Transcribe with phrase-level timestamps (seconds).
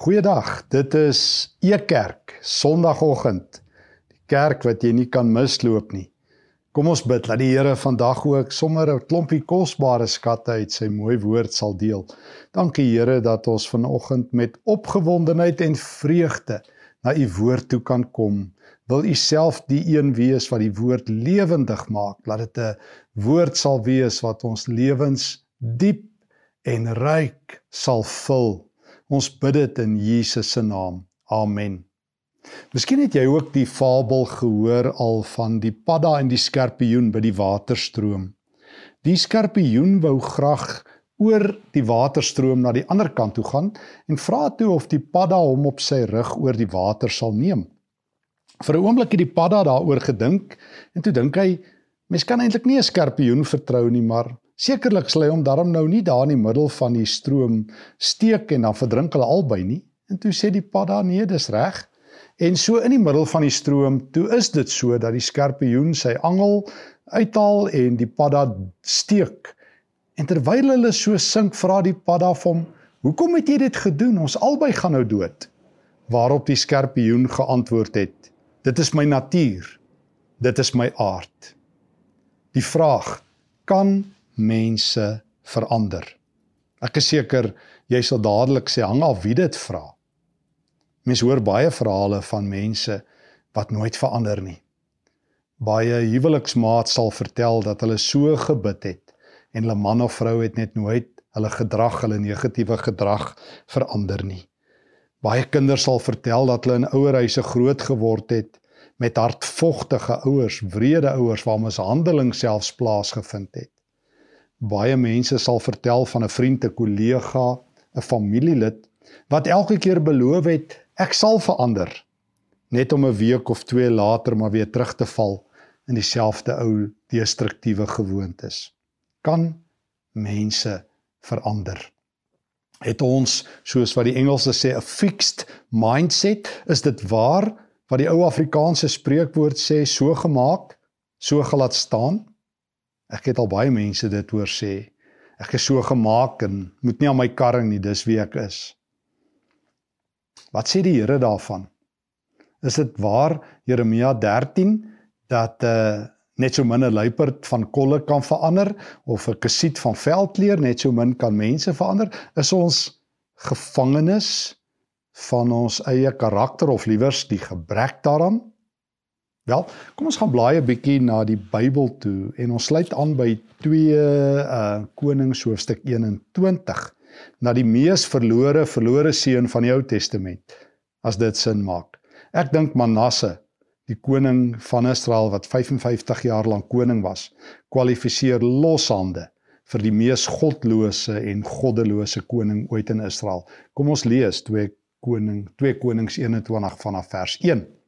[0.00, 0.62] Goeiedag.
[0.72, 1.18] Dit is
[1.60, 3.58] Ekerk, Sondagoggend.
[4.08, 6.06] Die kerk wat jy nie kan misloop nie.
[6.72, 10.88] Kom ons bid dat die Here vandag ook sommer 'n klompie kosbare skatte uit sy
[10.88, 12.06] mooi woord sal deel.
[12.56, 16.62] Dankie Here dat ons vanoggend met opgewondenheid en vreugde
[17.04, 18.54] na u woord toe kan kom.
[18.88, 22.24] Wil u self die een wees wat die woord lewendig maak.
[22.24, 22.76] Laat dit 'n
[23.20, 26.08] woord sal wees wat ons lewens diep
[26.64, 28.69] en ryk sal vul
[29.10, 31.00] Ons bid dit in Jesus se naam.
[31.34, 31.80] Amen.
[32.70, 37.22] Miskien het jy ook die fabel gehoor al van die padda en die skorpioen by
[37.24, 38.28] die waterstroom.
[39.02, 40.84] Die skorpioen wou graag
[41.20, 41.44] oor
[41.74, 43.72] die waterstroom na die ander kant toe gaan
[44.06, 47.66] en vra toe of die padda hom op sy rug oor die water sal neem.
[48.62, 50.56] Vir 'n oomblik het die padda daaroor gedink
[50.94, 51.58] en toe dink hy
[52.08, 55.86] mens kan eintlik nie 'n skorpioen vertrou nie, maar Sekerlik sal hy hom daarom nou
[55.88, 57.62] nie daar in die middel van die stroom
[57.96, 59.80] steek en dan verdrink hulle albei nie.
[60.12, 61.78] En toe sê die pad daar nee, dis reg.
[62.44, 65.94] En so in die middel van die stroom, toe is dit so dat die skorpioen
[65.96, 66.60] sy angel
[67.16, 68.52] uithaal en die pad daar
[68.84, 69.54] steek.
[70.20, 72.62] En terwyl hulle so sink, vra die pad daar vir hom:
[73.06, 74.20] "Hoekom het jy dit gedoen?
[74.20, 75.48] Ons albei gaan nou dood."
[76.12, 78.32] Waarop die skorpioen geantwoord het:
[78.64, 79.64] "Dit is my natuur.
[80.40, 81.54] Dit is my aard."
[82.52, 83.22] Die vraag:
[83.64, 84.04] Kan
[84.36, 85.06] mense
[85.42, 86.04] verander.
[86.80, 87.52] Ek is seker
[87.92, 89.82] jy sal dadelik sê hang af wie dit vra.
[91.04, 93.00] Mense hoor baie verhale van mense
[93.56, 94.58] wat nooit verander nie.
[95.60, 99.16] Baie huweliksmaat sal vertel dat hulle so gebid het
[99.52, 103.34] en hulle man of vrou het net nooit hulle gedrag, hulle negatiewe gedrag
[103.70, 104.44] verander nie.
[105.20, 108.56] Baie kinders sal vertel dat hulle in ouerhuise groot geword het
[109.00, 113.72] met hartvogtige ouers, wrede ouers waar mishandeling selfs plaasgevind het.
[114.60, 117.60] Baie mense sal vertel van 'n vriend, 'n kollega,
[117.96, 118.88] 'n familielid
[119.28, 121.90] wat elke keer beloof het ek sal verander
[122.70, 125.46] net om 'n week of twee later maar weer terug te val
[125.88, 128.74] in dieselfde ou destruktiewe gewoontes.
[129.20, 129.62] Kan
[130.12, 130.84] mense
[131.20, 131.92] verander?
[132.78, 136.62] Het ons soos wat die Engelse sê 'n fixed mindset?
[136.66, 137.54] Is dit waar
[137.88, 140.78] wat die ou Afrikaanse spreekwoord sê so gemaak,
[141.18, 142.29] so gelaat staan?
[143.10, 144.90] Ek het al baie mense dit hoor sê.
[145.40, 148.74] Ek is so gemaak en moet nie aan my karring nie, dis wie ek is.
[150.54, 151.66] Wat sê die Here daarvan?
[152.66, 154.78] Is dit waar Jeremia 13
[155.32, 156.06] dat uh
[156.40, 158.72] net so min 'n luiperd van kolle kan verander
[159.04, 162.08] of 'n kasiet van veldleer net so min kan mense verander?
[162.36, 163.02] Is ons
[163.34, 164.56] gevangenes
[165.28, 168.49] van ons eie karakter of liewers die gebrek daaraan?
[169.50, 169.64] Wel,
[169.98, 173.30] kom ons gaan blaai 'n bietjie na die Bybel toe en ons sluit aan by
[173.66, 176.82] 2 uh Konings hoofstuk 21
[177.42, 180.54] na die mees verlore verlore seun van die Ou Testament
[181.02, 181.98] as dit sin maak.
[182.32, 183.40] Ek dink Manasse,
[183.90, 187.32] die koning van Israel wat 55 jaar lank koning was,
[187.74, 189.26] kwalifiseer loshande
[189.72, 193.42] vir die mees godlose en goddelose koning ooit in Israel.
[193.74, 194.68] Kom ons lees 2
[195.00, 197.79] Koning 2 Konings 21 vanaf vers 1.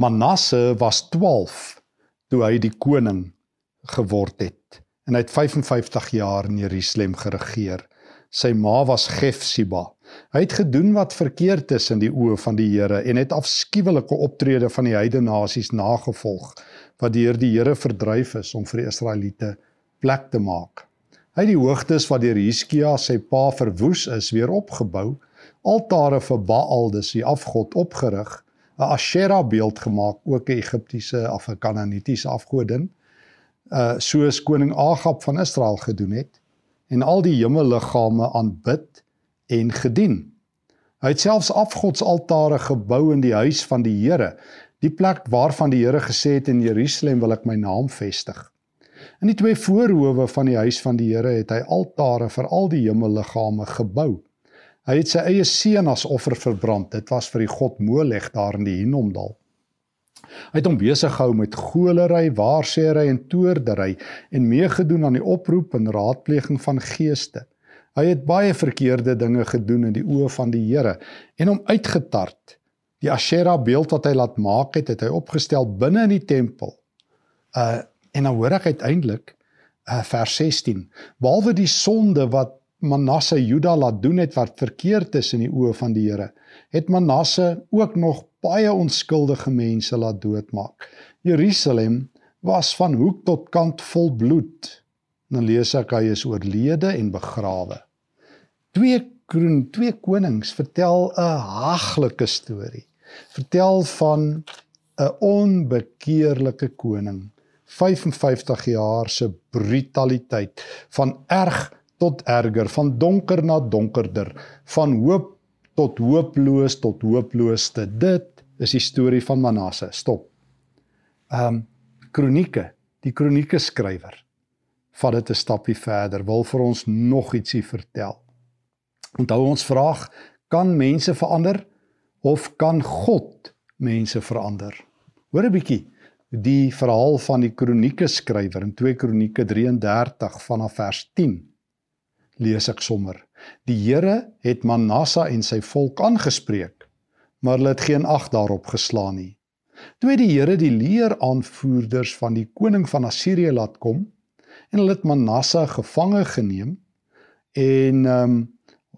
[0.00, 1.80] Manasse was 12
[2.32, 3.26] toe hy die koning
[3.94, 7.82] geword het en hy het 55 jaar in Jerusalem geregeer.
[8.34, 9.84] Sy ma was Gefsiba.
[10.34, 14.16] Hy het gedoen wat verkeerd is in die oë van die Here en het afskuwelike
[14.26, 16.54] optrede van die heidene nasies nagevolg
[17.02, 19.52] wat deur die Here verdryf is om vir die Israeliete
[20.02, 20.86] plek te maak.
[21.34, 25.16] Hy het die hoogtes wat deur Hiskia sy pa verwoes is weer opgebou,
[25.66, 28.40] altare vir Baal, dis die afgod opgerig
[28.78, 32.90] 'n Ashera beeld gemaak, ook 'n Egiptiese of 'n Kanaanitiese afgodin,
[33.70, 36.40] uh soos koning Agab van Israel gedoen het
[36.88, 39.04] en al die hemelliggame aanbid
[39.46, 40.32] en gedien.
[41.00, 44.36] Hy het selfs afgodsaltare gebou in die huis van die Here,
[44.80, 48.52] die plek waarvan die Here gesê het in Jerusalem wil ek my naam vestig.
[49.20, 52.68] In die twee voorhoewe van die huis van die Here het hy altare vir al
[52.72, 54.22] die hemelliggame gebou.
[54.84, 56.90] Hy het sy eie seun as offer verbrand.
[56.92, 59.32] Dit was vir die god Molech daar in die Hinnomdal.
[60.52, 63.94] Hy het hom besig gehou met golery, waarsêry en toordery
[64.34, 67.46] en meegedoen aan die oproep en raadpleging van geeste.
[67.94, 70.98] Hy het baie verkeerde dinge gedoen in die oë van die Here
[71.38, 72.58] en hom uitgetart.
[73.04, 76.76] Die Ashera beeld wat hy laat maak het, het hy opgestel binne in die tempel.
[77.56, 77.82] Uh
[78.14, 79.32] en dan hoor ek uiteindelik
[79.90, 80.84] uh vers 16.
[81.18, 82.52] Behalwe die sonde wat
[82.84, 86.30] Manasse Juda laat doen het wat verkeerd is in die oë van die Here,
[86.74, 90.88] het Manasse ook nog baie onskuldige mense laat doodmaak.
[91.24, 92.10] Jerusalem
[92.44, 94.68] was van hoek tot kant vol bloed.
[95.32, 97.80] Dan lees ek hy is oorlede en begrawe.
[98.76, 99.00] 2
[99.32, 102.84] kroon twee konings vertel 'n haglike storie.
[103.32, 104.44] Vertel van
[105.00, 107.30] 'n onbekeerlike koning
[107.64, 114.32] 55 jaar se brutaliteit van erg tot erger van donker na donkerder
[114.76, 115.30] van hoop
[115.74, 117.86] tot hooploos tot hooplooste.
[117.86, 119.90] Dit is die storie van Manasse.
[119.92, 120.28] Stop.
[121.30, 121.62] Ehm um,
[122.14, 122.68] kronieke
[123.02, 124.14] die kronieke skrywer.
[124.94, 128.20] Vat dit 'n stappie verder wil vir ons nog ietsie vertel.
[129.18, 130.08] Onthou ons vraag
[130.48, 131.66] kan mense verander
[132.22, 134.74] of kan God mense verander?
[135.32, 135.90] Hoor 'n bietjie
[136.30, 141.53] die verhaal van die kronieke skrywer in 2 Kronieke 33 vanaf vers 10
[142.38, 143.20] lees ek sommer.
[143.68, 146.84] Die Here het Manasse en sy volk aangespreek
[147.44, 149.32] maar hulle het geen ag daarop geslaan nie.
[150.00, 154.06] Toe die Here die leer aanvoerders van die koning van Assirië laat kom
[154.72, 156.78] en hulle het Manasse gevange geneem
[157.52, 158.42] en ehm um,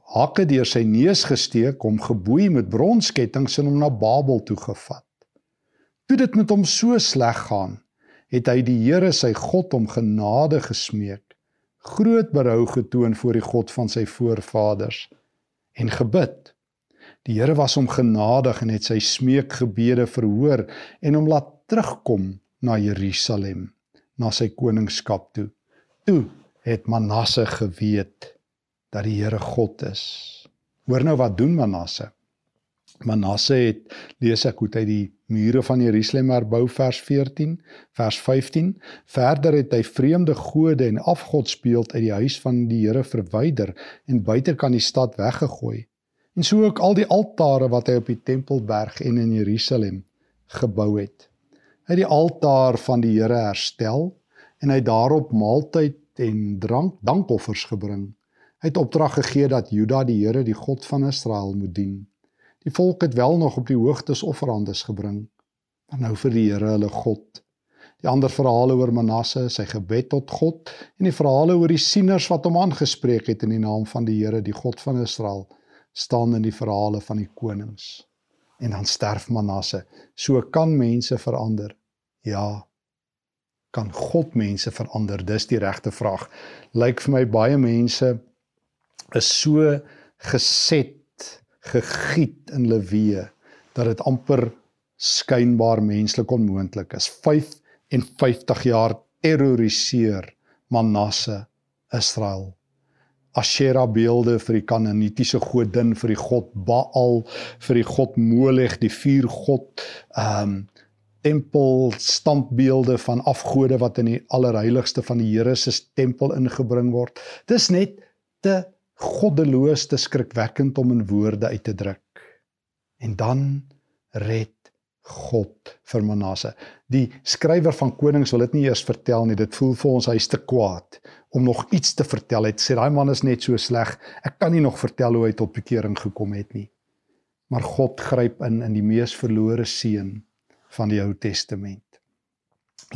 [0.06, 5.03] hakke deur sy neus gesteek om geboei met bronskettinge en hom na Babel toe gevat.
[6.06, 7.81] Toe dit met hom so sleg gaan,
[8.31, 11.25] het hy die Here sy God om genade gesmeek,
[11.87, 15.06] groot berou getoon voor die God van sy voorvaders
[15.77, 16.53] en gebid.
[17.27, 20.65] Die Here was hom genadig en het sy smeekgebede verhoor
[21.03, 23.71] en hom laat terugkom na Jerusalem,
[24.19, 25.49] na sy koningskap toe.
[26.06, 26.25] Toe
[26.67, 28.33] het Manasse geweet
[28.94, 30.03] dat die Here God is.
[30.87, 32.12] Hoor nou wat doen Manasse?
[33.04, 33.94] Manasse het
[34.25, 37.56] lees ek hoe hy die mure van Jerusalem herbou vers 14
[37.98, 38.72] vers 15
[39.16, 43.75] verder het hy vreemde gode en afgodsbeeld uit die huis van die Here verwyder
[44.06, 45.87] en buitekant die stad weggegooi.
[46.37, 50.02] En so ook al die altare wat hy op die tempelberg en in Jerusalem
[50.60, 51.28] gebou het.
[51.87, 54.12] Hy het die altaar van die Here herstel
[54.62, 58.12] en hy daarop maaltyd en drank dankoffers gebring.
[58.62, 62.06] Hy het opdrag gegee dat Juda die Here die God van Israel moet dien
[62.66, 65.20] Die volk het wel nog op die hoogtes offerandes gebring,
[65.86, 67.42] maar nou vir die Here hulle God.
[68.02, 72.26] Die ander verhale oor Manasse, sy gebed tot God en die verhale oor die sieners
[72.32, 75.46] wat hom aangespreek het in die naam van die Here, die God van Israel,
[75.94, 78.02] staan in die verhale van die konings.
[78.58, 79.84] En dan sterf Manasse.
[80.18, 81.70] So kan mense verander.
[82.26, 82.66] Ja.
[83.70, 85.22] Kan God mense verander?
[85.22, 86.26] Dis die regte vraag.
[86.74, 88.16] Lyk vir my baie mense
[89.14, 89.70] is so
[90.32, 90.95] geset
[91.72, 93.26] gegiet in lewe
[93.76, 94.48] dat dit amper
[94.96, 97.08] skynbaar menslik onmoontlik is.
[97.24, 100.30] 55 jaar terroriseer
[100.72, 101.44] Manasse
[101.94, 102.54] Israel.
[103.36, 107.20] Ashera beelde vir die Kanaanitiese godin vir die god Baal,
[107.66, 109.86] vir die god Molech, die vuur god,
[110.16, 110.58] ehm um,
[111.26, 117.18] tempel standbeelde van afgode wat in die allerheiligste van die Here se tempel ingebring word.
[117.50, 117.96] Dis net
[118.46, 118.60] te
[118.96, 122.22] goddeloos te skrikwekkend om in woorde uit te druk.
[122.98, 123.40] En dan
[124.16, 124.52] red
[125.06, 126.54] God vir Manasse.
[126.90, 129.37] Die skrywer van Konings wil dit nie eers vertel nie.
[129.38, 130.98] Dit voel vir ons hy's te kwaad
[131.37, 132.48] om nog iets te vertel.
[132.48, 133.94] Hy sê daai man is net so sleg.
[134.26, 136.66] Ek kan nie nog vertel hoe hy tot bekering gekom het nie.
[137.52, 140.25] Maar God gryp in in die mees verlore seun
[140.75, 141.84] van die Ou Testament.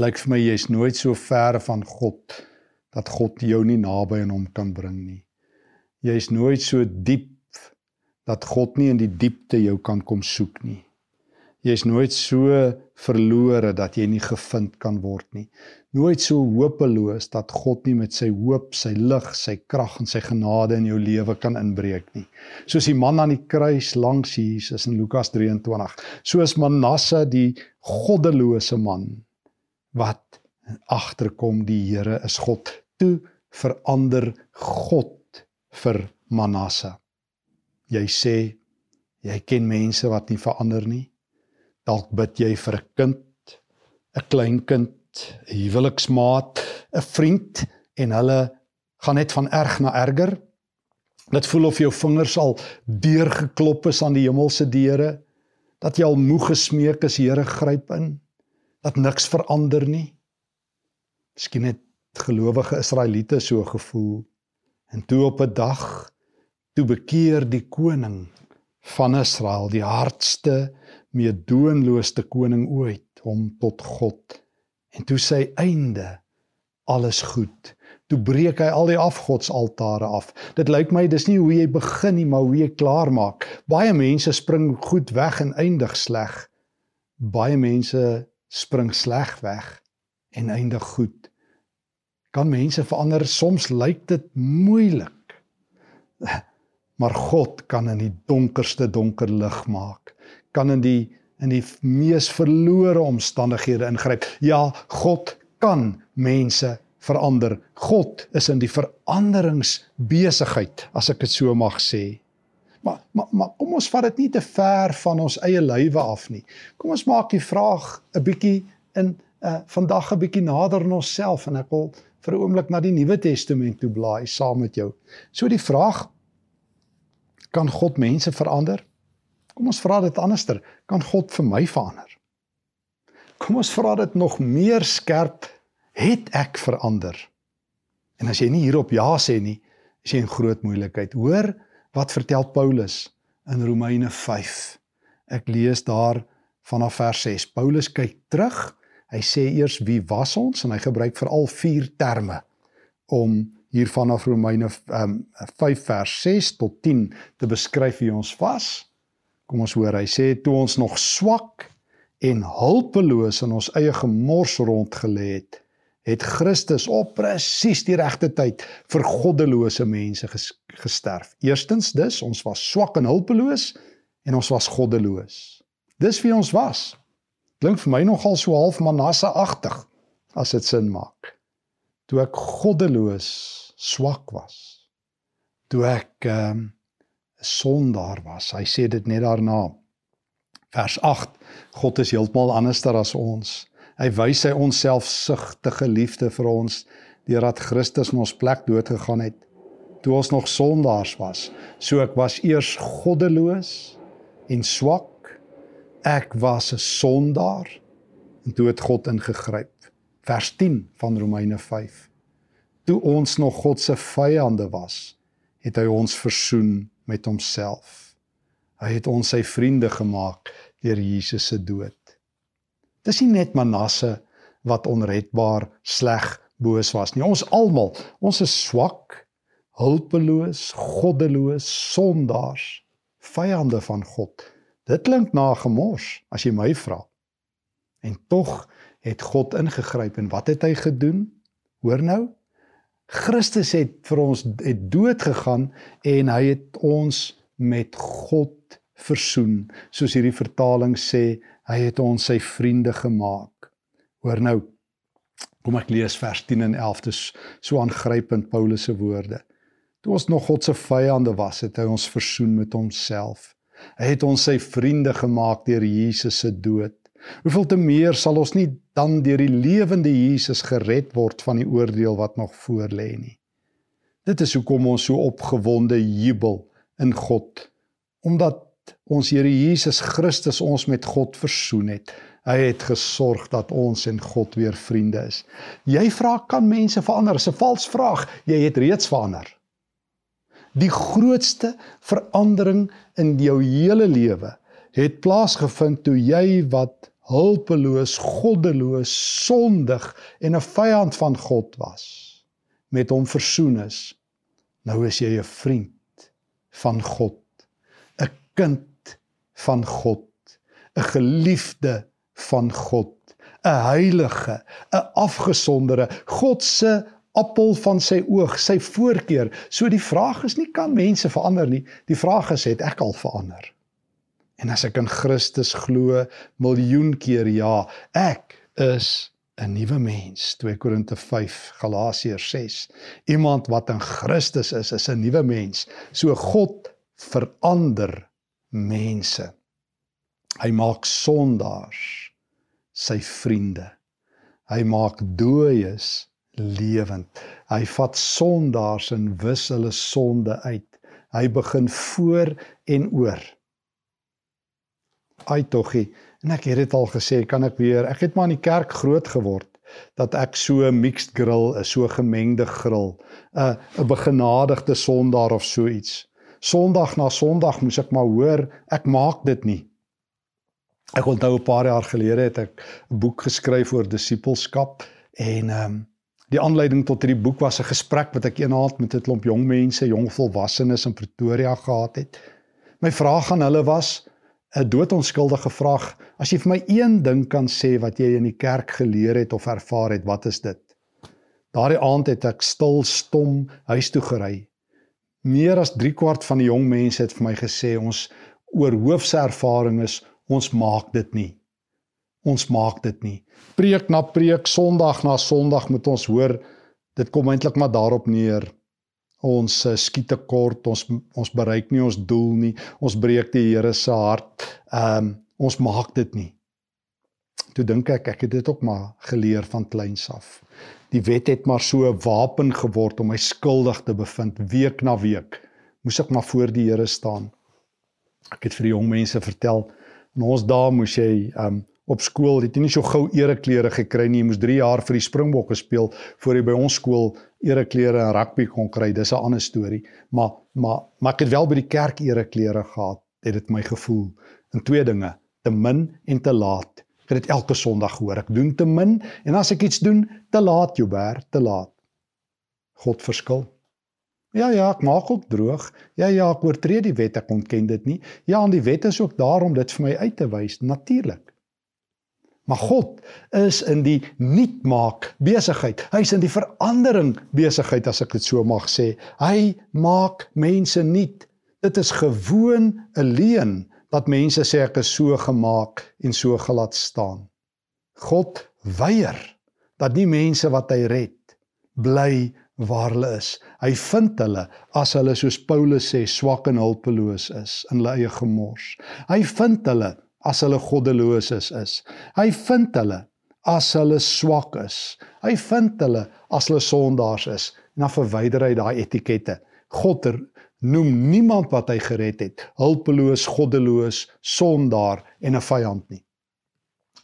[0.01, 2.41] Lyk vir my jy's nooit so ver van God
[2.91, 5.21] dat God jou nie naby aan hom kan bring nie
[6.07, 7.29] jy is nooit so diep
[8.29, 10.81] dat God nie in die diepte jou kan kom soek nie.
[11.61, 12.49] Jy is nooit so
[12.97, 15.45] verlore dat jy nie gevind kan word nie.
[15.93, 20.23] Nooit so hopeloos dat God nie met sy hoop, sy lig, sy krag en sy
[20.25, 22.25] genade in jou lewe kan inbreek nie.
[22.65, 26.01] Soos die man aan die kruis langs Jesus in Lukas 23.
[26.25, 27.51] Soos Manasse die
[27.85, 29.11] goddelose man
[29.93, 30.41] wat
[30.89, 32.73] agterkom die Here is God.
[32.97, 33.19] Toe
[33.53, 35.20] verander God
[35.71, 36.95] vir Manasse.
[37.91, 38.37] Jy sê
[39.27, 41.11] jy ken mense wat nie verander nie.
[41.87, 43.57] Dalk bid jy vir 'n kind,
[44.17, 44.97] 'n klein kind,
[45.49, 46.61] 'n huweliksmaat,
[46.95, 48.51] 'n vriend en hulle
[49.03, 50.41] gaan net van erg na erger.
[51.31, 55.23] Dit voel of jou vingers al deurgeklop is aan die hemelse deure,
[55.81, 58.21] dat jy al moeg gesmeek is, Here gryp in,
[58.83, 60.17] dat niks verander nie.
[61.35, 61.81] Miskien het
[62.19, 64.30] gelowige Israeliete so gevoel
[64.91, 66.11] En toe op 'n dag
[66.73, 68.29] toe bekeer die koning
[68.81, 70.73] van Israel, die hardste,
[71.11, 74.43] meedoenloosste koning ooit, hom tot God.
[74.91, 76.21] En toe sy einde
[76.85, 77.75] alles goed.
[78.07, 80.33] Toe breek hy al die afgodsaltare af.
[80.55, 83.47] Dit lyk my dis nie hoe jy begin nie, maar hoe jy klaar maak.
[83.67, 86.49] Baie mense spring goed weg en eindig sleg.
[87.17, 89.83] Baie mense spring sleg weg
[90.35, 91.30] en eindig goed
[92.31, 93.27] kan mense verander.
[93.27, 95.11] Soms lyk dit moeilik.
[97.01, 100.15] maar God kan in die donkerste donker lig maak.
[100.53, 104.29] Kan in die in die mees verlore omstandighede ingryp.
[104.45, 107.57] Ja, God kan mense verander.
[107.81, 112.21] God is in die veranderingsbesigheid, as ek dit so mag sê.
[112.85, 116.31] Maar maar maar kom ons vat dit nie te ver van ons eie lywe af
[116.33, 116.45] nie.
[116.77, 118.65] Kom ons maak die vraag 'n bietjie
[118.97, 122.81] in uh vandag 'n bietjie nader aan onsself en ek wil vir 'n oomblik na
[122.81, 124.93] die Nuwe Testament toe blaai saam met jou.
[125.33, 126.09] So die vraag
[127.51, 128.85] kan God mense verander?
[129.55, 132.19] Kom ons vra dit anderster, kan God vir my verander?
[133.39, 135.47] Kom ons vra dit nog meer skerp,
[135.93, 137.17] het ek verander?
[138.21, 139.61] En as jy nie hierop ja sê nie,
[140.05, 141.13] is jy in groot moeilikheid.
[141.17, 141.55] Hoor
[141.97, 143.09] wat vertel Paulus
[143.51, 144.79] in Romeine 5.
[145.33, 146.23] Ek lees daar
[146.69, 147.49] vanaf vers 6.
[147.57, 148.77] Paulus kyk terug.
[149.11, 152.41] Hy sê eers wie was ons en hy gebruik veral vier terme
[153.11, 153.41] om
[153.75, 155.17] hier vanaf Romeine um,
[155.59, 158.71] 5 vers 6 tot 10 te beskryf wie ons was.
[159.51, 161.67] Kom ons hoor, hy sê toe ons nog swak
[162.23, 165.61] en hulpeloos in ons eie gemors rondgelê het,
[166.07, 170.51] het Christus op presies die regte tyd vir goddelose mense ges
[170.81, 171.35] gesterf.
[171.43, 173.73] Eerstens dus, ons was swak en hulpeloos
[174.29, 175.61] en ons was goddeloos.
[176.01, 176.93] Dis wie ons was.
[177.61, 179.77] Klink vir my nogal so half Manasse-agtig
[180.41, 181.35] as dit sin maak.
[182.09, 183.29] Toe ek goddeloos
[183.77, 184.57] swak was.
[185.71, 186.69] Toe ek ehm um,
[187.41, 188.51] sondaar was.
[188.53, 189.71] Hy sê dit net daarna.
[190.77, 191.39] Vers 8.
[191.81, 193.63] God is heeltemal anderster as ons.
[193.97, 196.83] Hy wys sy onselfsugtige liefde vir ons
[197.29, 199.39] deurdat Christus in ons plek dood gegaan het
[200.03, 201.49] toe ons nog sondaars was.
[201.79, 203.73] So ek was eers goddeloos
[204.51, 205.10] en swak.
[206.03, 207.81] Ek was 'n sondaar
[208.45, 209.93] en toe het God ingegryp.
[210.21, 212.11] Vers 10 van Romeine 5.
[212.85, 215.19] Toe ons nog God se vyande was,
[215.59, 218.17] het hy ons versoen met homself.
[218.81, 222.17] Hy het ons sy vriende gemaak deur Jesus se dood.
[223.03, 224.23] Dis nie net Manasse
[224.63, 227.25] wat onredbaar, sleg, boos was nie.
[227.25, 229.27] Ons almal, ons is swak,
[229.71, 232.85] hulpeloos, goddeloos, sondaars,
[233.19, 234.60] vyande van God.
[234.91, 236.99] Dit klink na gemors as jy my vra.
[238.03, 238.65] En tog
[239.07, 241.29] het God ingegryp en wat het hy gedoen?
[241.85, 242.23] Hoor nou.
[243.11, 245.71] Christus het vir ons het dood gegaan
[246.07, 247.23] en hy het ons
[247.61, 249.71] met God versoen.
[249.95, 253.69] Soos hierdie vertaling sê, Hy het ons sy vriende gemaak.
[254.25, 254.57] Hoor nou.
[255.63, 257.03] Kom ek lees vers 10 en 11.
[257.07, 257.21] Dis
[257.63, 259.39] so aangrypend Paulus se woorde.
[260.03, 263.53] Toe ons nog God se vyande was, het hy ons versoen met homself.
[263.99, 266.95] Hy het ons sy vriende gemaak deur Jesus se dood.
[267.45, 271.69] Hoeveel te meer sal ons nie dan deur die lewende Jesus gered word van die
[271.69, 273.37] oordeel wat nog voorlê nie.
[274.29, 276.63] Dit is hoekom ons so opgewonde jubel
[277.01, 277.69] in God,
[278.25, 278.67] omdat
[279.11, 282.13] ons Here Jesus Christus ons met God versoen het.
[282.49, 285.43] Hy het gesorg dat ons en God weer vriende is.
[285.85, 287.37] Jy vra kan mense verander?
[287.37, 288.29] Dis 'n vals vraag.
[288.47, 289.60] Jy het reeds verander.
[290.79, 294.55] Die grootste verandering in jou hele lewe
[294.95, 299.11] het plaasgevind toe jy wat hulpeloos, goddeloos,
[299.47, 300.05] sondig
[300.41, 302.05] en 'n vyand van God was,
[302.89, 304.15] met hom versoen is.
[304.83, 306.31] Nou is jy 'n vriend
[306.71, 307.43] van God,
[308.19, 309.19] 'n kind
[309.55, 310.59] van God,
[310.97, 313.15] 'n geliefde van God,
[313.65, 314.63] 'n heilige,
[314.93, 317.05] 'n afgesonderde, God se
[317.39, 319.51] appel van sy oog, sy voorkeur.
[319.71, 321.85] So die vraag is nie kan mense verander nie.
[322.11, 323.73] Die vraag is het ek al verander?
[324.61, 326.25] En as ek in Christus glo,
[326.61, 327.87] miljoen keer ja,
[328.19, 330.57] ek is 'n nuwe mens.
[330.57, 332.89] 2 Korinte 5, Galasiërs 6.
[333.25, 335.87] Iemand wat in Christus is, is 'n nuwe mens.
[336.13, 338.29] So God verander
[338.71, 339.53] mense.
[340.61, 342.31] Hy maak sondaars
[342.93, 343.91] sy vriende.
[344.71, 347.43] Hy maak dooies lewend.
[347.71, 350.87] Hy vat sondaars en wis hulle sonde uit.
[351.31, 352.55] Hy begin voor
[352.85, 353.43] en oor.
[355.47, 356.11] Ai toggie,
[356.45, 358.05] en ek het dit al gesê, kan ek weer.
[358.09, 359.69] Ek het maar in die kerk groot geword
[360.15, 363.19] dat ek so 'n mixed grill, 'n so gemengde grill,
[363.55, 366.29] 'n 'n begenadigde sondaar of so iets.
[366.61, 369.91] Sondag na Sondag moes ek maar hoor, ek maak dit nie.
[371.17, 375.03] Ek onthou 'n paar jaar gelede het ek 'n boek geskryf oor disippelskap
[375.35, 376.10] en ehm um,
[376.51, 379.67] die aanleiding tot hierdie boek was 'n gesprek wat ek eendag met 'n klomp jong
[379.67, 382.39] mense, jong volwassenes in Pretoria gehad het.
[383.01, 384.29] My vraag aan hulle was
[384.77, 388.57] 'n doodonskuldige vraag: As jy vir my een ding kan sê wat jy in die
[388.57, 390.81] kerk geleer het of ervaar het, wat is dit?
[391.73, 394.71] Daardie aand het ek stil stom huis toe gery
[395.43, 398.27] Meer as 3 kwart van die jong mense het vir my gesê ons
[398.77, 400.19] oor hoofse ervaring is
[400.53, 401.60] ons maak dit nie.
[402.45, 403.39] Ons maak dit nie.
[403.77, 406.59] Preek na preek, Sondag na Sondag moet ons hoor
[407.21, 408.65] dit kom eintlik maar daarop neer.
[409.47, 412.73] Ons uh, skiet te kort, ons ons bereik nie ons doel nie.
[413.01, 414.67] Ons breek die Here se hart.
[414.93, 416.51] Ehm um, ons maak dit nie.
[417.77, 420.63] Toe dink ek ek het dit ook maar geleer van kleins af.
[421.13, 425.19] Die wet het maar so 'n wapen geword om my skuldig te bevind week na
[425.21, 425.61] week.
[426.03, 427.51] Moes ek maar voor die Here staan.
[428.53, 429.91] Ek het vir die jong mense vertel,
[430.37, 434.29] in ons dae moes jy um op skool het jy nie so gou ereklere gekry
[434.29, 434.41] nie.
[434.43, 436.11] Jy moes 3 jaar vir die Springbokke speel
[436.43, 437.35] voor jy by ons skool
[437.67, 439.13] ereklere en rugby kon kry.
[439.13, 440.03] Dis 'n ander storie.
[440.31, 443.23] Maar maar maar ek het wel by die kerk ereklere gehad.
[443.43, 444.33] Het dit my gevoel
[444.75, 447.05] in twee dinge, te min en te laat.
[447.25, 448.39] Ek het dit elke Sondag hoor.
[448.39, 451.93] Ek doen te min en as ek iets doen, te laat, Joubert, te laat.
[452.93, 453.65] God verskil.
[454.53, 455.93] Ja ja, ek maak ook droog.
[456.19, 458.19] Ja ja, ek oortree die wet, ek ontken dit nie.
[458.51, 461.50] Ja, en die wet is ook daar om dit vir my uit te wys, natuurlik.
[462.71, 463.21] Maar God
[463.59, 466.05] is in die nuut maak besigheid.
[466.15, 469.17] Hy's in die verandering besigheid as ek dit so mag sê.
[469.43, 471.49] Hy maak mense nuut.
[471.83, 476.95] Dit is gewoon 'n leuen dat mense sê ek is so gemaak en so gelaat
[476.95, 477.49] staan.
[478.15, 479.39] God weier
[479.99, 481.57] dat die mense wat hy red
[481.95, 483.59] bly waar hulle is.
[483.83, 488.31] Hy vind hulle as hulle soos Paulus sê swak en hulpeloos is in hulle eie
[488.39, 488.97] gemors.
[489.29, 490.15] Hy vind hulle
[490.49, 492.01] as hulle goddeloos is is.
[492.37, 493.25] Hy vind hulle
[493.69, 495.19] as hulle swak is.
[495.45, 499.59] Hy vind hulle as hulle sondaars is en dan verwyder hy daai etikette.
[499.93, 500.39] God er,
[500.81, 506.25] noem niemand wat hy gered het hulpeloos, goddeloos, sondaar en 'n vyand nie.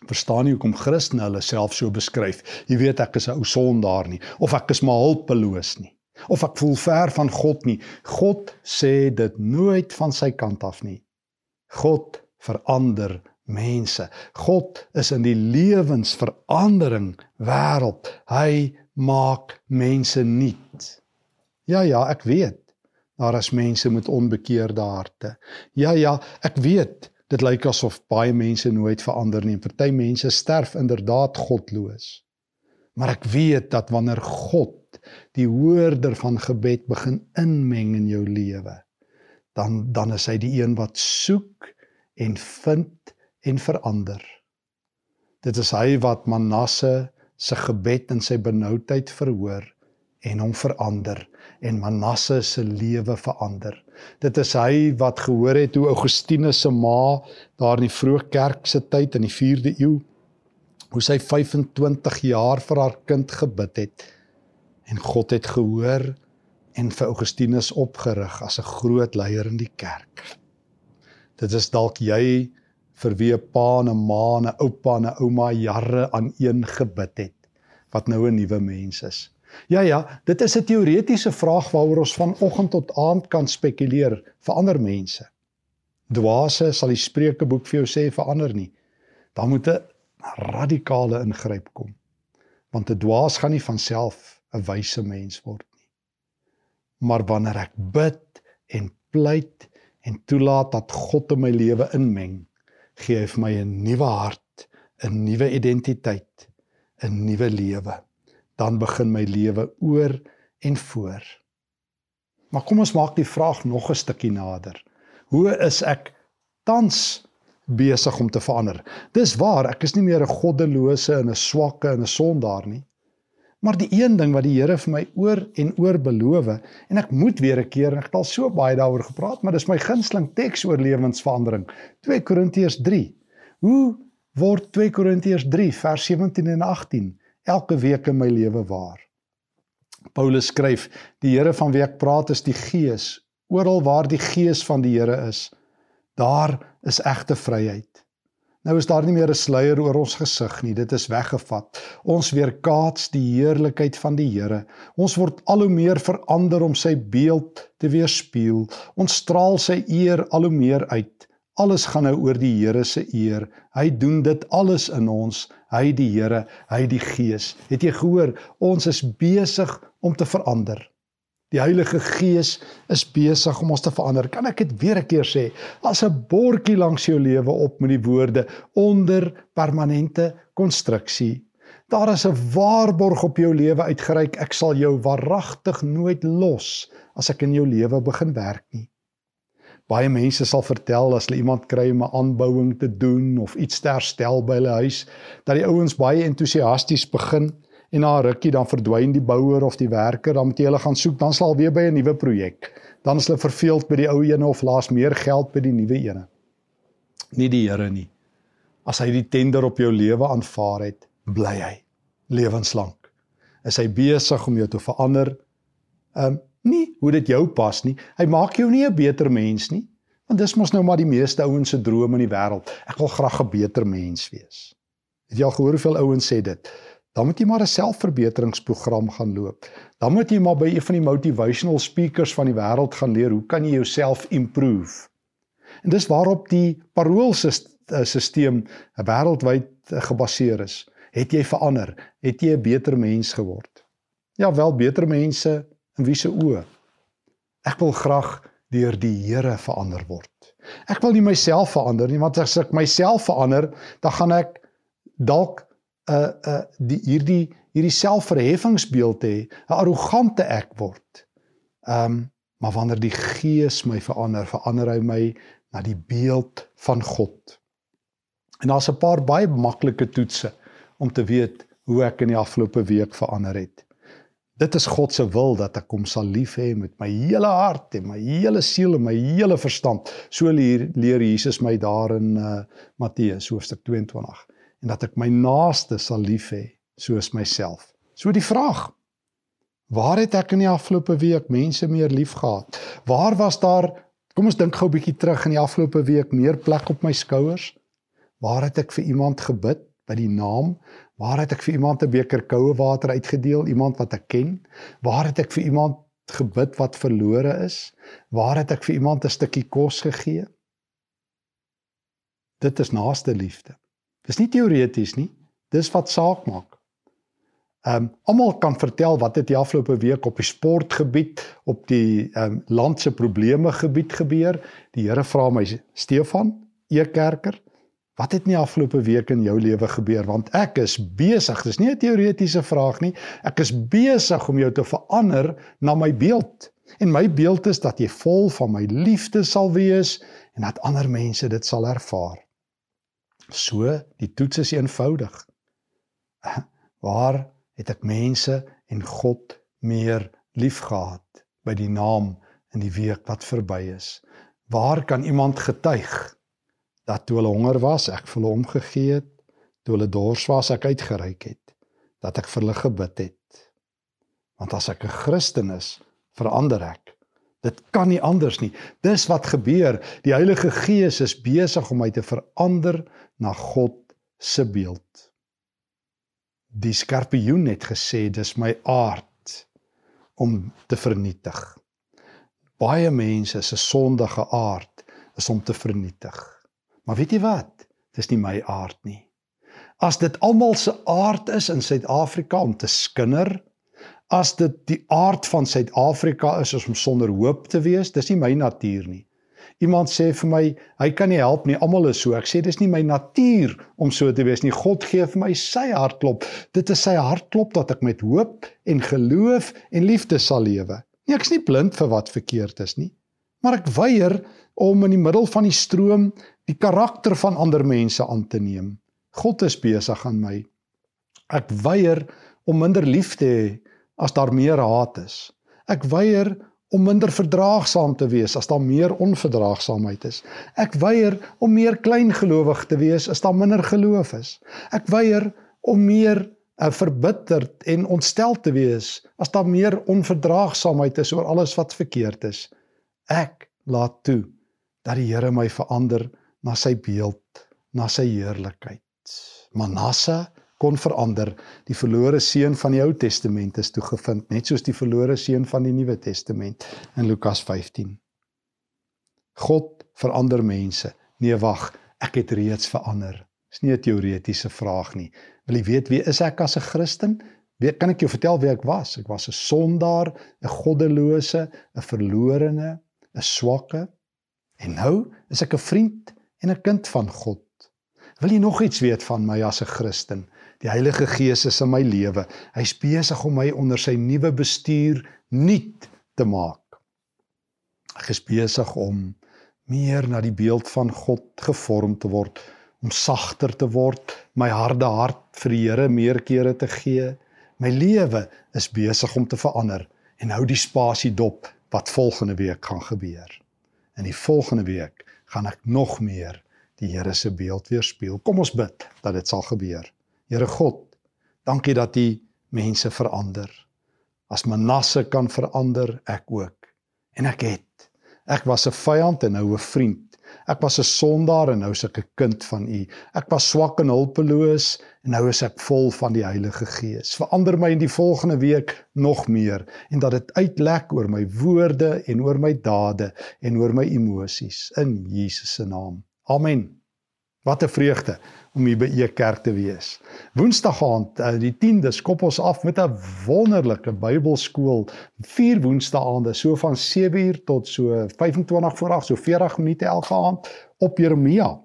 [0.06, 2.42] Verstaan nie hoekom Christene hulle self so beskryf.
[2.68, 5.96] Jy weet ek is 'n ou sondaar nie of ek is maar hulpeloos nie
[6.28, 7.80] of ek voel ver van God nie.
[8.02, 11.02] God sê dit nooit van sy kant af nie.
[11.68, 14.08] God verander mense.
[14.34, 18.10] God is in die lewensverandering wêreld.
[18.30, 20.88] Hy maak mense nuut.
[21.66, 22.62] Ja ja, ek weet.
[23.16, 25.36] Daar is mense met onbekeerde harte.
[25.74, 27.10] Ja ja, ek weet.
[27.32, 29.58] Dit lyk asof baie mense nooit verander nie.
[29.58, 32.22] Party mense sterf inderdaad godloos.
[32.96, 35.00] Maar ek weet dat wanneer God
[35.36, 38.78] die hoorder van gebed begin inmeng in jou lewe,
[39.56, 41.68] dan dan is hy die een wat soek
[42.16, 43.14] en vind
[43.46, 44.22] en verander.
[45.44, 49.66] Dit is hy wat Manasse se gebed in sy benoudheid verhoor
[50.26, 51.20] en hom verander
[51.60, 53.76] en Manasse se lewe verander.
[54.24, 57.20] Dit is hy wat gehoor het hoe Augustinus se ma
[57.60, 59.94] daar in die vroeë kerk se tyd in die 4de eeu
[60.94, 64.06] hoe sy 25 jaar vir haar kind gebid het
[64.90, 66.08] en God het gehoor
[66.76, 70.22] en vir Augustinus opgerig as 'n groot leier in die kerk.
[71.36, 72.50] Dit is dalk jy
[73.02, 76.32] vir wie 'n pa en 'n ma en 'n oupa en 'n ouma jare aan
[76.38, 77.48] een gebid het
[77.92, 79.30] wat nou 'n nuwe mens is.
[79.68, 84.54] Ja ja, dit is 'n teoretiese vraag waaroor ons vanoggend tot aand kan spekuleer vir
[84.54, 85.28] ander mense.
[86.12, 88.72] Dwaase sal die Spreukeboek vir jou sê verander nie.
[89.34, 89.82] Daar moet 'n
[90.36, 91.94] radikale ingryp kom.
[92.70, 95.86] Want 'n dwaas gaan nie van self 'n wyse mens word nie.
[97.08, 99.68] Maar wanneer ek bid en pleit
[100.06, 102.38] en toelaat dat God in my lewe inmeng,
[103.02, 104.68] gee hy vir my 'n nuwe hart,
[105.04, 106.48] 'n nuwe identiteit,
[107.02, 107.96] 'n nuwe lewe.
[108.56, 110.14] Dan begin my lewe oor
[110.60, 111.22] en voor.
[112.50, 114.82] Maar kom ons maak die vraag nog 'n stukkie nader.
[115.26, 116.12] Hoe is ek
[116.64, 117.26] tans
[117.64, 118.84] besig om te verander?
[119.12, 122.84] Dis waar, ek is nie meer 'n goddelose en 'n swakke en 'n sondaar nie.
[123.64, 127.10] Maar die een ding wat die Here vir my oor en oor beloof en ek
[127.10, 129.78] moet weer 'n keer en ek het al so baie daaroor gepraat, maar dis my
[129.78, 131.64] gunsteling teks oor lewensverandering.
[132.02, 133.16] 2 Korintiërs 3.
[133.64, 133.96] Hoe
[134.34, 139.00] word 2 Korintiërs 3 vers 17 en 18 elke week in my lewe waar?
[140.12, 140.88] Paulus skryf:
[141.20, 143.26] "Die Here van wie ek praat is die Gees.
[143.48, 145.52] Oral waar die Gees van die Here is,
[146.14, 147.95] daar is egte vryheid."
[148.66, 150.74] Nou is daar nie meer 'n sluier oor ons gesig nie.
[150.74, 151.78] Dit is weggevat.
[152.02, 154.66] Ons weerkaats die heerlikheid van die Here.
[154.96, 158.66] Ons word al hoe meer verander om sy beeld te weerspieël.
[158.96, 161.28] Ons straal sy eer al hoe meer uit.
[161.54, 163.48] Alles gaan nou oor die Here se eer.
[163.74, 165.48] Hy doen dit alles in ons.
[165.70, 167.54] Hy die Here, hy die Gees.
[167.68, 168.34] Het jy gehoor?
[168.58, 170.90] Ons is besig om te verander.
[171.54, 172.56] Die Heilige Gees
[172.90, 174.26] is besig om ons te verander.
[174.26, 175.52] Kan ek dit weer 'n keer sê?
[175.82, 181.46] As 'n bordjie langs jou lewe op met die woorde onder permanente konstruksie.
[181.88, 184.36] Daar is 'n waarborg op jou lewe uitgereik.
[184.36, 188.90] Ek sal jou waaragtig nooit los as ek in jou lewe begin werk nie.
[189.86, 193.80] Baie mense sal vertel as hulle iemand kry om 'n aanbouing te doen of iets
[193.80, 195.06] te herstel by hulle huis,
[195.44, 197.52] dat die ouens baie entoesiasties begin
[197.90, 200.78] en na 'n rukkie dan verdwyn die bouer of die werker, dan moet jy hulle
[200.78, 202.72] gaan soek, dan sal weer by 'n nuwe projek.
[203.02, 205.94] Dan is hulle verveeld by die ou ene of laas meer geld by die nuwe
[205.94, 206.28] ene.
[207.30, 208.10] Nie die Here nie.
[208.86, 211.82] As hy die tender op jou lewe aanvaar het, bly hy
[212.28, 213.10] lewenslank.
[213.64, 215.36] Is hy besig om jou te verander?
[216.14, 217.94] Ehm um, nie hoe dit jou pas nie.
[218.18, 219.86] Hy maak jou nie 'n beter mens nie.
[220.26, 222.70] Want dis mos nou maar die meeste ouens se droom in die wêreld.
[222.90, 224.74] Ek wil graag 'n beter mens wees.
[225.30, 226.70] Het jy al gehoor hoeveel ouens sê dit?
[227.16, 229.64] Dan moet jy maar 'n selfverbeteringsprogram gaan loop.
[229.98, 233.30] Dan moet jy maar by een van die motivational speakers van die wêreld gaan leer
[233.30, 235.08] hoe kan jy jouself improve.
[235.82, 238.62] En dis waarop die paroolstelsel
[238.94, 240.88] wêreldwyd gebaseer is.
[241.10, 242.12] Het jy verander?
[242.20, 243.84] Het jy 'n beter mens geword?
[244.36, 246.62] Ja, wel beter mense In wie se oë?
[247.66, 248.36] Ek wil graag
[248.74, 250.52] deur die Here verander word.
[250.90, 253.70] Ek wil nie myself verander nie, want as ek myself verander,
[254.04, 254.58] dan gaan ek
[255.16, 255.64] dalk
[256.10, 257.44] uh, uh, die hierdie
[257.76, 259.36] hierdie selfverheffingsbeeld hê,
[259.68, 261.26] 'n arrogante ek word.
[261.84, 265.22] Um, maar wanneer die Gees my verander, verander hy my
[265.74, 267.58] na die beeld van God.
[268.64, 270.52] En daar's 'n paar baie maklike toetse
[270.98, 273.84] om te weet hoe ek in die afgelope week verander het.
[274.56, 277.94] Dit is God se wil dat ek hom sal lief hê met my hele hart
[277.94, 280.08] en my hele siel en my hele verstand.
[280.30, 282.64] So leer, leer Jesus my daar in uh,
[282.96, 284.46] Matteus hoofstuk 22
[284.82, 287.92] en dat ek my naaste sal lief hê soos myself.
[288.14, 288.90] So die vraag:
[289.88, 292.78] Waar het ek in die afgelope week mense meer liefgehad?
[293.06, 294.04] Waar was daar
[294.36, 297.12] Kom ons dink gou 'n bietjie terug in die afgelope week meer plek op my
[297.12, 297.72] skouers?
[298.44, 300.76] Waar het ek vir iemand gebid by die naam
[301.16, 304.66] Waar het ek vir iemand 'n beker koue water uitgedeel, iemand wat ek ken?
[305.00, 307.94] Waar het ek vir iemand gebid wat verlore is?
[308.28, 310.44] Waar het ek vir iemand 'n stukkie kos gegee?
[312.60, 313.78] Dit is naaste liefde.
[314.26, 315.30] Dis nie teoreties nie.
[315.72, 316.74] Dis wat saak maak.
[317.86, 322.30] Ehm um, almal kan vertel wat het die afgelope week op die sportgebied, op die
[322.32, 324.58] ehm um, land se probleme gebied gebeur.
[324.90, 326.54] Die Here vra my Stefan,
[326.88, 327.60] Ekerker,
[328.16, 331.60] Wat het nie afgelope week in jou lewe gebeur want ek is besig.
[331.68, 333.12] Dis nie 'n teoretiese vraag nie.
[333.44, 336.72] Ek is besig om jou te verander na my beeld.
[336.98, 340.22] En my beeld is dat jy vol van my liefde sal wees
[340.54, 342.45] en dat ander mense dit sal ervaar.
[343.48, 345.34] So, die toets is eenvoudig.
[347.06, 352.36] Waar het ek mense en God meer liefgehad by die naam
[352.74, 354.20] in die week wat verby is?
[354.72, 356.36] Waar kan iemand getuig?
[357.06, 359.28] dat toe hulle honger was, ek vir hulle omgegee het,
[359.86, 361.74] toe hulle dors was, ek uitgereik het,
[362.24, 363.60] dat ek vir hulle gebid het.
[364.58, 366.00] Want as ek 'n Christen is,
[366.34, 367.14] verander ek.
[367.62, 368.72] Dit kan nie anders nie.
[369.02, 369.98] Dis wat gebeur.
[370.22, 373.04] Die Heilige Gees is besig om my te verander
[373.36, 373.98] na God
[374.38, 375.30] se beeld.
[376.66, 379.66] Die skorpioen het gesê dis my aard
[380.34, 381.60] om te vernietig.
[382.76, 385.04] Baie mense se sondige aard
[385.36, 386.36] is om te vernietig.
[387.04, 387.86] Maar weet jy wat?
[388.16, 389.22] Dis nie my aard nie.
[390.04, 393.48] As dit almal se aard is in Suid-Afrika om te skinder,
[394.28, 398.52] as dit die aard van Suid-Afrika is om sonder hoop te wees, dis nie my
[398.58, 399.25] natuur nie.
[399.84, 400.62] Iemand sê vir my,
[401.02, 402.34] hy kan nie help nie, almal is so.
[402.38, 404.74] Ek sê dis nie my natuur om so te wees nie.
[404.74, 406.46] God gee vir my sy hartklop.
[406.76, 411.02] Dit is sy hartklop dat ek met hoop en geloof en liefde sal lewe.
[411.26, 413.10] Nee, ek's nie blind vir wat verkeerd is nie,
[413.64, 414.38] maar ek weier
[414.76, 416.28] om in die middel van die stroom
[416.70, 418.94] die karakter van ander mense aan te neem.
[419.36, 420.60] God is besig aan my.
[421.54, 422.22] Ek weier
[422.66, 423.66] om minder lief te hê
[424.22, 425.50] as daar meer haat is.
[425.90, 426.54] Ek weier
[426.94, 430.42] om minder verdraagsaam te wees as daar meer onverdraagsaamheid is.
[430.78, 434.56] Ek weier om meer kleingelowig te wees as daar minder geloof is.
[434.94, 435.50] Ek weier
[435.86, 441.74] om meer uh, verbitterd en ontstel te wees as daar meer onverdraagsaamheid is oor alles
[441.78, 442.66] wat verkeerd is.
[443.32, 444.44] Ek laat toe
[445.06, 446.28] dat die Here my verander
[446.66, 449.02] na sy beeld, na sy heerlikheid.
[449.78, 450.46] Manasse
[450.78, 451.54] kon verander.
[451.88, 455.86] Die verlore seun van die Ou Testament is toegevind, net soos die verlore seun van
[455.88, 456.86] die Nuwe Testament
[457.16, 458.16] in Lukas 15.
[459.66, 461.14] God verander mense.
[461.40, 461.88] Nee, wag,
[462.20, 463.46] ek het reeds verander.
[463.70, 465.30] Dis nie 'n teoretiese vraag nie.
[465.66, 467.40] Wil jy weet wie is ek as 'n Christen?
[467.78, 469.18] Wie kan ek jou vertel wie ek was?
[469.18, 473.00] Ek was 'n sondaar, 'n goddelose, 'n verlorene,
[473.34, 474.08] 'n swakke.
[474.78, 477.62] En nou is ek 'n vriend en 'n kind van God.
[478.40, 480.46] Wil jy nog iets weet van my as 'n Christen?
[480.84, 482.44] Die Heilige Gees is in my lewe.
[482.76, 485.22] Hy's besig om my onder sy nuwe bestuur
[485.54, 486.98] nuut te maak.
[488.16, 489.30] Ek is besig om
[489.92, 492.58] meer na die beeld van God gevorm te word,
[493.04, 497.30] om sagter te word, my harde hart vir die Here meer kere te gee.
[497.80, 500.06] My lewe is besig om te verander
[500.42, 503.48] en hou die spasie dop wat volgende week gaan gebeur.
[504.16, 506.60] In die volgende week gaan ek nog meer
[507.00, 508.40] die Here se beeld weerspieël.
[508.44, 510.08] Kom ons bid dat dit sal gebeur.
[510.46, 511.16] Here God,
[511.66, 512.26] dankie dat U
[512.70, 513.70] mense verander.
[514.46, 516.86] As Manasse kan verander, ek ook.
[517.34, 518.06] En ek het.
[518.46, 520.38] Ek was 'n vyand en nou 'n vriend.
[520.68, 523.06] Ek was 'n sondaar en nou is ek 'n kind van U.
[523.34, 527.34] Ek was swak en hulpeloos en nou is ek vol van die Heilige Gees.
[527.34, 532.22] Verander my in die volgende week nog meer en dat dit uitlek oor my woorde
[532.26, 536.24] en oor my dade en oor my emosies in Jesus se naam.
[536.44, 536.95] Amen.
[537.66, 538.38] Wat 'n vreugde
[538.74, 540.20] om hier by e kerk te wees.
[540.54, 545.08] Woensdag aand, eh, die 10de, skop ons af met 'n wonderlike Bybelskool.
[545.40, 550.68] Vier woensdaande, so van 7uur tot so 25 voor 8, so 40 minute elke aand
[550.98, 551.80] op Jeremia.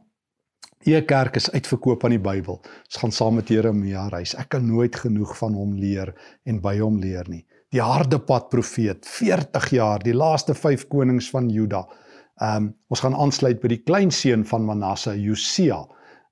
[0.84, 2.62] E kerk is uitverkoop aan die Bybel.
[2.86, 4.36] Ons gaan saam met Jeremia reis.
[4.36, 6.14] Ek kan nooit genoeg van hom leer
[6.44, 7.46] en by hom leer nie.
[7.70, 11.88] Die harde pad profeet, 40 jaar, die laaste 5 konings van Juda.
[12.42, 15.84] Ehm um, ons gaan aansluit by die kleinseun van Manasse, Josia.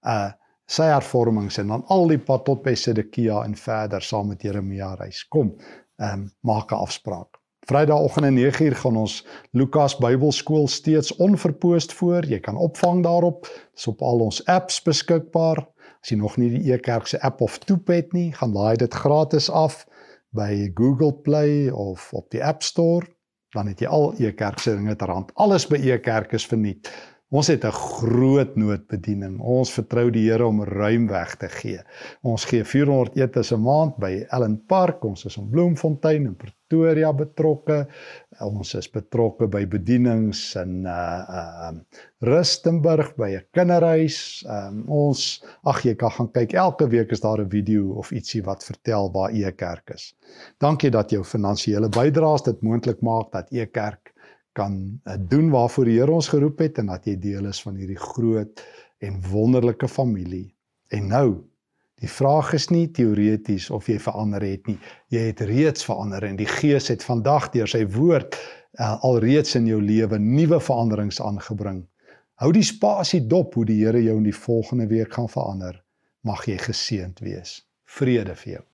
[0.01, 0.29] Uh
[0.69, 4.91] sy hervormings en dan al die pad tot by Sedekia en verder saam met Jeremia
[4.99, 5.23] reis.
[5.33, 5.55] Kom,
[5.97, 7.39] ehm um, maak 'n afspraak.
[7.69, 12.25] Vrydagoggend om 9uur gaan ons Lukas Bybelskool steeds onverpoost voor.
[12.25, 13.41] Jy kan opvang daarop.
[13.43, 15.67] Dit is op al ons apps beskikbaar.
[16.01, 18.93] As jy nog nie die Ekerk se app of toep het nie, gaan laai dit
[18.93, 19.85] gratis af
[20.29, 23.05] by Google Play of op die App Store
[23.55, 25.31] dan het jy al e-kerk se dinge ter hand.
[25.33, 26.91] Alles by e-kerk is verniet.
[27.29, 29.35] Ons het 'n groot noodbediening.
[29.39, 31.81] Ons vertrou die Here om ruim weg te gee.
[32.23, 35.03] Ons gee 400 etes 'n maand by Ellen Park.
[35.05, 37.87] Ons is in Bloemfontein en Pretoria betrokke.
[38.39, 41.71] Ons is betrokke by bedienings in uh uh
[42.19, 44.43] Rustenburg by 'n kinderhuis.
[44.49, 46.53] Um ons ag jy kan gaan kyk.
[46.53, 50.15] Elke week is daar 'n video of ietsie wat vertel waar u kerk is.
[50.57, 54.13] Dankie dat jou finansiële bydraes dit moontlik maak dat u kerk
[54.57, 57.75] kan uh, doen waarvoor die Here ons geroep het en dat jy deel is van
[57.79, 58.63] hierdie groot
[58.99, 60.49] en wonderlike familie.
[60.89, 61.49] En nou
[61.99, 64.77] Die vraag is nie teoreties of jy verander het nie.
[65.11, 69.67] Jy het reeds verander en die Gees het vandag deur sy woord uh, alreeds in
[69.67, 71.83] jou lewe nuwe veranderings aangebring.
[72.39, 75.83] Hou die spasie dop hoe die Here jou in die volgende week gaan verander.
[76.23, 77.59] Mag jy geseënd wees.
[77.99, 78.65] Vrede vir jou.